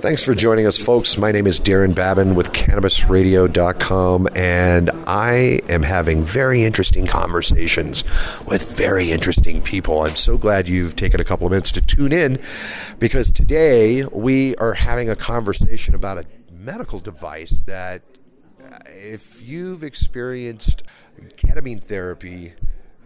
[0.00, 1.18] Thanks for joining us, folks.
[1.18, 8.04] My name is Daron Babin with CannabisRadio.com, and I am having very interesting conversations
[8.46, 10.02] with very interesting people.
[10.04, 12.38] I'm so glad you've taken a couple of minutes to tune in
[13.00, 18.02] because today we are having a conversation about a medical device that,
[18.86, 20.84] if you've experienced
[21.36, 22.54] ketamine therapy,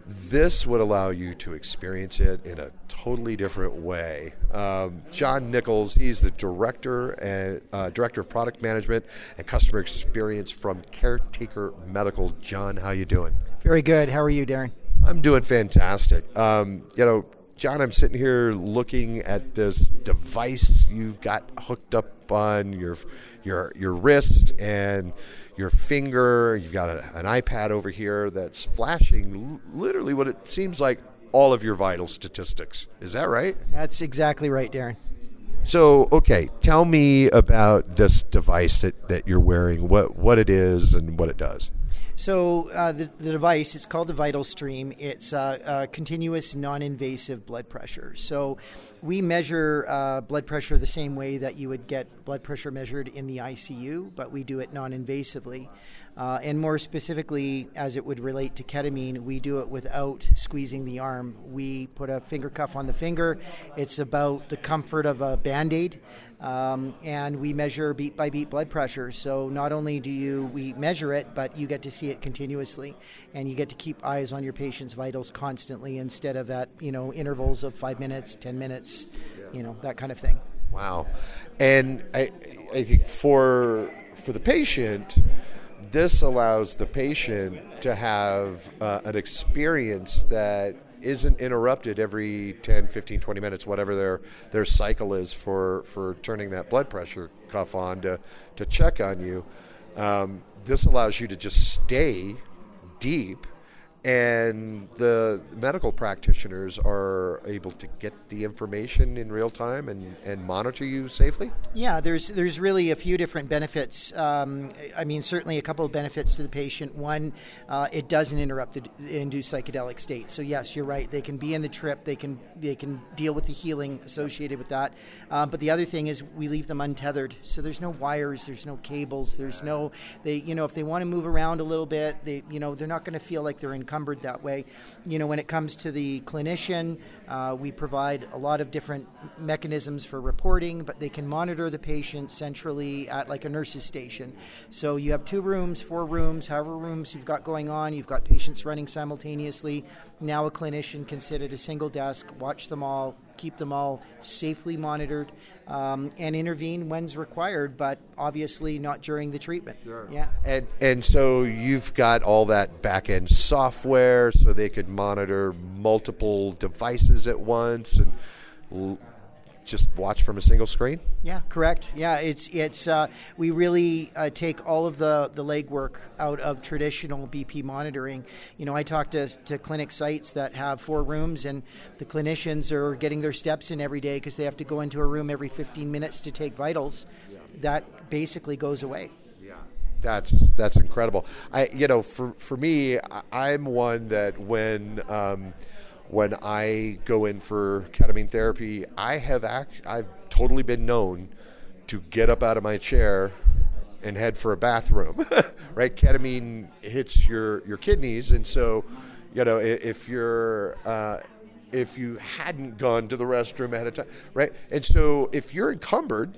[0.05, 4.33] this would allow you to experience it in a totally different way.
[4.51, 9.05] Um, John Nichols, he's the director and uh, director of product management
[9.37, 12.29] and customer experience from Caretaker Medical.
[12.41, 13.33] John, how you doing?
[13.61, 14.09] Very good.
[14.09, 14.71] How are you, Daron?
[15.05, 16.37] I'm doing fantastic.
[16.37, 17.25] Um, you know,
[17.63, 22.97] John, I'm sitting here looking at this device you've got hooked up on your
[23.45, 25.13] your your wrist and
[25.55, 26.59] your finger.
[26.61, 30.99] You've got a, an iPad over here that's flashing literally what it seems like
[31.31, 32.89] all of your vital statistics.
[32.99, 33.55] Is that right?
[33.71, 34.97] That's exactly right, Daron.
[35.65, 40.93] So, okay, tell me about this device that, that you're wearing, what, what it is
[40.93, 41.71] and what it does.
[42.15, 44.95] So uh, the, the device, it's called the VitalStream.
[44.99, 48.13] It's uh, continuous non-invasive blood pressure.
[48.15, 48.57] So
[49.01, 53.07] we measure uh, blood pressure the same way that you would get blood pressure measured
[53.07, 55.69] in the ICU, but we do it non-invasively.
[56.15, 60.85] Uh, and more specifically, as it would relate to ketamine, we do it without squeezing
[60.85, 61.35] the arm.
[61.45, 63.39] We put a finger cuff on the finger.
[63.75, 65.99] It's about the comfort of a band aid.
[66.43, 69.11] Um, and we measure beat by beat blood pressure.
[69.13, 72.97] So not only do you we measure it, but you get to see it continuously,
[73.33, 76.91] and you get to keep eyes on your patient's vitals constantly instead of at you
[76.91, 79.07] know intervals of five minutes, ten minutes,
[79.53, 80.37] you know that kind of thing.
[80.69, 81.07] Wow,
[81.59, 82.31] and I,
[82.73, 85.15] I think for for the patient,
[85.91, 93.19] this allows the patient to have uh, an experience that isn't interrupted every 10, 15,
[93.19, 94.21] 20 minutes, whatever their
[94.51, 98.19] their cycle is for, for turning that blood pressure cuff on to,
[98.55, 99.45] to check on you.
[99.95, 102.35] Um, this allows you to just stay
[102.99, 103.45] deep
[104.03, 110.43] and the medical practitioners are able to get the information in real time and, and
[110.43, 111.51] monitor you safely?
[111.73, 114.11] Yeah, there's there's really a few different benefits.
[114.13, 116.95] Um, I mean, certainly a couple of benefits to the patient.
[116.95, 117.31] One,
[117.69, 120.29] uh, it doesn't interrupt the induced psychedelic state.
[120.29, 121.09] So yes, you're right.
[121.09, 122.03] They can be in the trip.
[122.03, 124.93] They can they can deal with the healing associated with that.
[125.31, 127.35] Uh, but the other thing is we leave them untethered.
[127.41, 128.45] So there's no wires.
[128.45, 129.37] There's no cables.
[129.37, 129.93] There's no
[130.23, 132.75] they you know if they want to move around a little bit, they you know
[132.75, 134.65] they're not going to feel like they're in encumbered that way.
[135.05, 139.07] You know, when it comes to the clinician, uh, we provide a lot of different
[139.37, 144.33] mechanisms for reporting, but they can monitor the patient centrally at like a nurse's station.
[144.71, 147.93] So you have two rooms, four rooms, however rooms you've got going on.
[147.93, 149.85] You've got patients running simultaneously.
[150.19, 154.01] Now a clinician can sit at a single desk, watch them all, keep them all
[154.21, 155.31] safely monitored,
[155.67, 159.77] um, and intervene when's required, but obviously not during the treatment.
[159.83, 160.07] Sure.
[160.11, 160.27] Yeah.
[160.45, 166.53] And and so you've got all that back end software, so they could monitor multiple
[166.53, 168.13] devices at once and.
[168.73, 168.97] L-
[169.65, 170.99] just watch from a single screen?
[171.21, 171.91] Yeah, correct.
[171.95, 173.07] Yeah, it's it's uh,
[173.37, 178.25] we really uh, take all of the the legwork out of traditional BP monitoring.
[178.57, 181.63] You know, I talk to to clinic sites that have four rooms, and
[181.97, 184.99] the clinicians are getting their steps in every day because they have to go into
[184.99, 187.05] a room every 15 minutes to take vitals.
[187.31, 187.39] Yeah.
[187.61, 189.11] That basically goes away.
[189.41, 189.55] Yeah,
[190.01, 191.25] that's that's incredible.
[191.51, 192.99] I you know for for me,
[193.31, 195.01] I'm one that when.
[195.09, 195.53] Um,
[196.13, 201.29] when I go in for ketamine therapy, I have act- I've totally been known
[201.87, 203.31] to get up out of my chair
[204.03, 205.25] and head for a bathroom.
[205.73, 205.95] right?
[205.95, 208.83] Ketamine hits your your kidneys, and so
[209.33, 211.17] you know if you're uh,
[211.71, 214.53] if you hadn't gone to the restroom ahead of time, right?
[214.71, 216.37] And so if you're encumbered,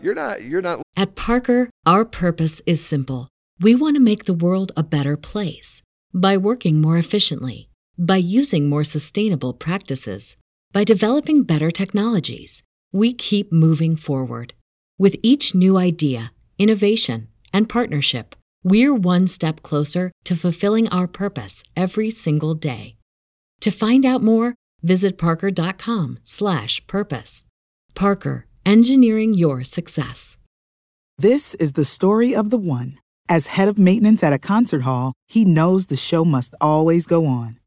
[0.00, 0.42] You're not.
[0.42, 0.82] You're not.
[0.96, 3.28] At Parker, our purpose is simple.
[3.60, 5.82] We want to make the world a better place
[6.12, 7.68] by working more efficiently,
[7.98, 10.36] by using more sustainable practices,
[10.72, 12.62] by developing better technologies.
[12.92, 14.54] We keep moving forward.
[14.98, 21.62] With each new idea, innovation, and partnership, we're one step closer to fulfilling our purpose
[21.76, 22.96] every single day.
[23.60, 27.44] To find out more, visit parker.com/purpose.
[27.94, 30.36] Parker, engineering your success.
[31.18, 32.98] This is the story of the one.
[33.28, 37.26] As head of maintenance at a concert hall, he knows the show must always go
[37.26, 37.58] on.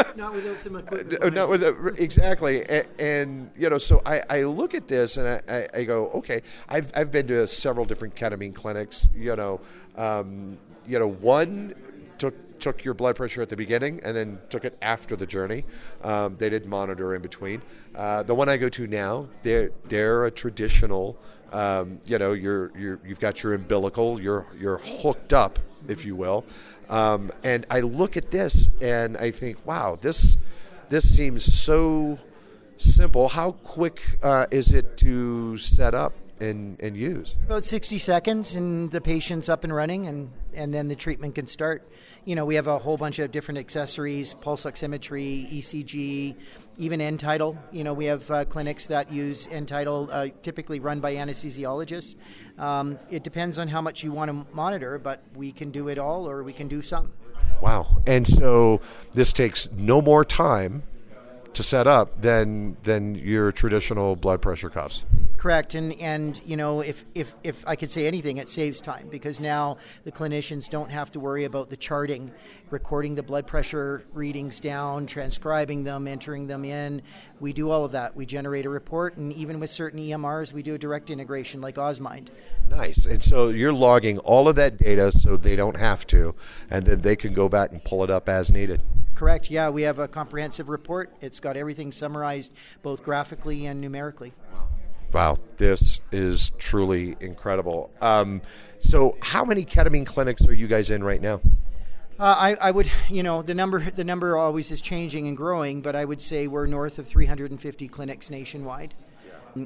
[0.16, 1.22] Not without some equipment.
[1.22, 5.16] Uh, Not with a, exactly, and, and you know, so I, I look at this
[5.16, 9.08] and I, I, I go, okay, I've, I've been to several different ketamine clinics.
[9.14, 9.60] You know,
[9.96, 11.74] um, you know, one
[12.22, 15.64] took took your blood pressure at the beginning and then took it after the journey.
[16.04, 17.60] Um, they did monitor in between.
[17.96, 21.16] Uh, the one I go to now, they're they're a traditional.
[21.52, 24.20] Um, you know, you're, you're you've got your umbilical.
[24.20, 25.58] You're you're hooked up,
[25.88, 26.44] if you will.
[26.88, 30.36] Um, and I look at this and I think, wow, this
[30.90, 32.20] this seems so
[32.78, 33.28] simple.
[33.30, 37.36] How quick uh, is it to set up and, and use?
[37.46, 41.46] About 60 seconds, and the patient's up and running, and, and then the treatment can
[41.46, 41.88] start.
[42.24, 46.36] You know, we have a whole bunch of different accessories pulse oximetry, ECG,
[46.78, 47.58] even end-tidal.
[47.70, 52.16] You know, we have uh, clinics that use end-tidal, uh, typically run by anesthesiologists.
[52.58, 55.98] Um, it depends on how much you want to monitor, but we can do it
[55.98, 57.12] all or we can do some.
[57.60, 58.02] Wow.
[58.06, 58.80] And so
[59.14, 60.82] this takes no more time
[61.54, 65.04] to set up than than your traditional blood pressure cuffs.
[65.42, 69.08] Correct, and and you know if if if I could say anything, it saves time
[69.10, 72.30] because now the clinicians don't have to worry about the charting,
[72.70, 77.02] recording the blood pressure readings down, transcribing them, entering them in.
[77.40, 78.14] We do all of that.
[78.14, 81.76] We generate a report, and even with certain EMRs, we do a direct integration like
[81.76, 82.30] Osmind.
[82.68, 83.04] Nice.
[83.04, 86.36] And so you're logging all of that data so they don't have to,
[86.70, 88.80] and then they can go back and pull it up as needed.
[89.16, 89.50] Correct.
[89.50, 91.12] Yeah, we have a comprehensive report.
[91.20, 94.34] It's got everything summarized both graphically and numerically.
[95.12, 97.90] Wow, this is truly incredible.
[98.00, 98.40] Um,
[98.80, 101.40] so, how many ketamine clinics are you guys in right now?
[102.18, 105.82] Uh, I, I would, you know, the number the number always is changing and growing,
[105.82, 108.94] but I would say we're north of 350 clinics nationwide.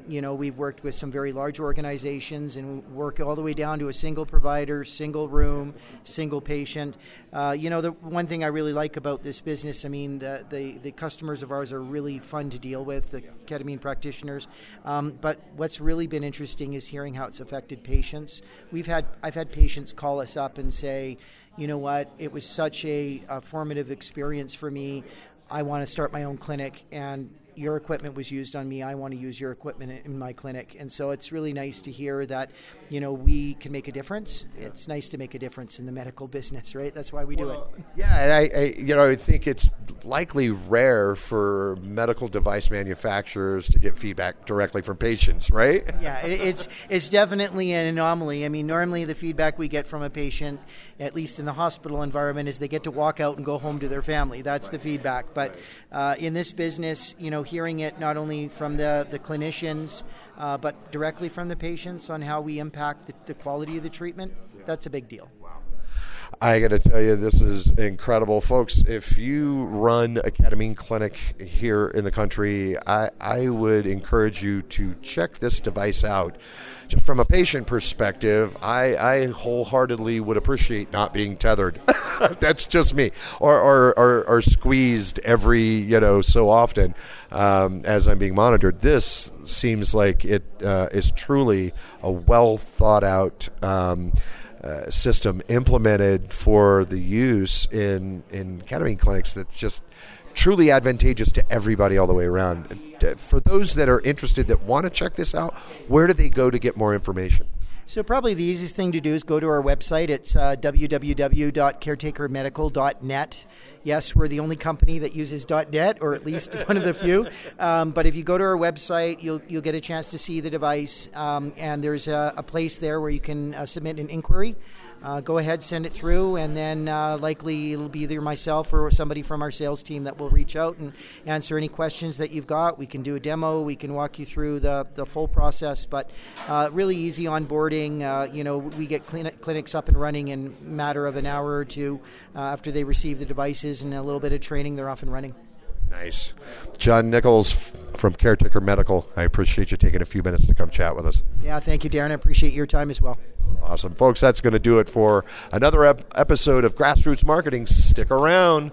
[0.08, 3.78] You know, we've worked with some very large organizations and work all the way down
[3.78, 6.96] to a single provider, single room, single patient.
[7.32, 10.44] Uh, you know, the one thing I really like about this business, I mean, the,
[10.50, 14.48] the, the customers of ours are really fun to deal with, the ketamine practitioners.
[14.84, 18.42] Um, but what's really been interesting is hearing how it's affected patients.
[18.72, 21.16] We've had I've had patients call us up and say,
[21.56, 25.04] you know what, it was such a, a formative experience for me.
[25.48, 28.82] I want to start my own clinic and your equipment was used on me.
[28.82, 30.76] I want to use your equipment in my clinic.
[30.78, 32.50] And so it's really nice to hear that,
[32.90, 34.44] you know, we can make a difference.
[34.56, 36.94] It's nice to make a difference in the medical business, right?
[36.94, 37.60] That's why we do it.
[37.96, 39.68] Yeah, and I, I, you know, I think it's
[40.04, 45.84] likely rare for medical device manufacturers to get feedback directly from patients, right?
[45.98, 48.44] Yeah, it, it's it's definitely an anomaly.
[48.44, 50.60] I mean, normally the feedback we get from a patient,
[51.00, 53.80] at least in the hospital environment, is they get to walk out and go home
[53.80, 54.42] to their family.
[54.42, 55.32] That's the feedback.
[55.32, 55.58] But
[55.90, 60.02] uh, in this business, you know, hearing it not only from the the clinicians,
[60.38, 63.90] uh, but directly from the patients on how we impact the, the quality of the
[63.90, 64.32] treatment,
[64.66, 65.30] that's a big deal.
[66.40, 68.82] I got to tell you, this is incredible, folks.
[68.86, 74.62] If you run a ketamine clinic here in the country, I, I would encourage you
[74.62, 76.36] to check this device out.
[76.88, 81.80] Just from a patient perspective, I, I wholeheartedly would appreciate not being tethered.
[82.40, 86.94] That's just me, or, or, or, or, squeezed every you know so often
[87.30, 88.80] um, as I'm being monitored.
[88.80, 93.48] This seems like it uh, is truly a well thought out.
[93.62, 94.12] Um,
[94.64, 99.84] uh, system implemented for the use in in ketamine clinics that's just
[100.34, 102.96] truly advantageous to everybody all the way around.
[103.02, 105.54] Uh, for those that are interested that want to check this out,
[105.88, 107.46] where do they go to get more information?
[107.88, 110.08] So probably the easiest thing to do is go to our website.
[110.08, 113.46] It's uh, www.caretakermedical.net.
[113.84, 117.28] Yes, we're the only company that uses .net, or at least one of the few.
[117.60, 120.40] Um, but if you go to our website, you'll you'll get a chance to see
[120.40, 124.10] the device, um, and there's a, a, place there where you can uh, submit an
[124.10, 124.56] inquiry.
[125.06, 128.90] Uh, go ahead, send it through, and then uh, likely it'll be either myself or
[128.90, 130.92] somebody from our sales team that will reach out and
[131.26, 132.76] answer any questions that you've got.
[132.76, 136.10] We can do a demo, we can walk you through the, the full process, but
[136.48, 138.02] uh, really easy onboarding.
[138.02, 141.56] Uh, you know, we get clinic, clinics up and running in matter of an hour
[141.56, 142.00] or two
[142.34, 145.12] uh, after they receive the devices and a little bit of training, they're off and
[145.12, 145.36] running.
[145.96, 146.32] Nice.
[146.78, 147.50] John Nichols
[147.96, 151.22] from Caretaker Medical, I appreciate you taking a few minutes to come chat with us.
[151.42, 152.10] Yeah, thank you, Daron.
[152.10, 153.18] I appreciate your time as well.
[153.62, 153.94] Awesome.
[153.94, 157.66] Folks, that's going to do it for another ep- episode of Grassroots Marketing.
[157.66, 158.72] Stick around.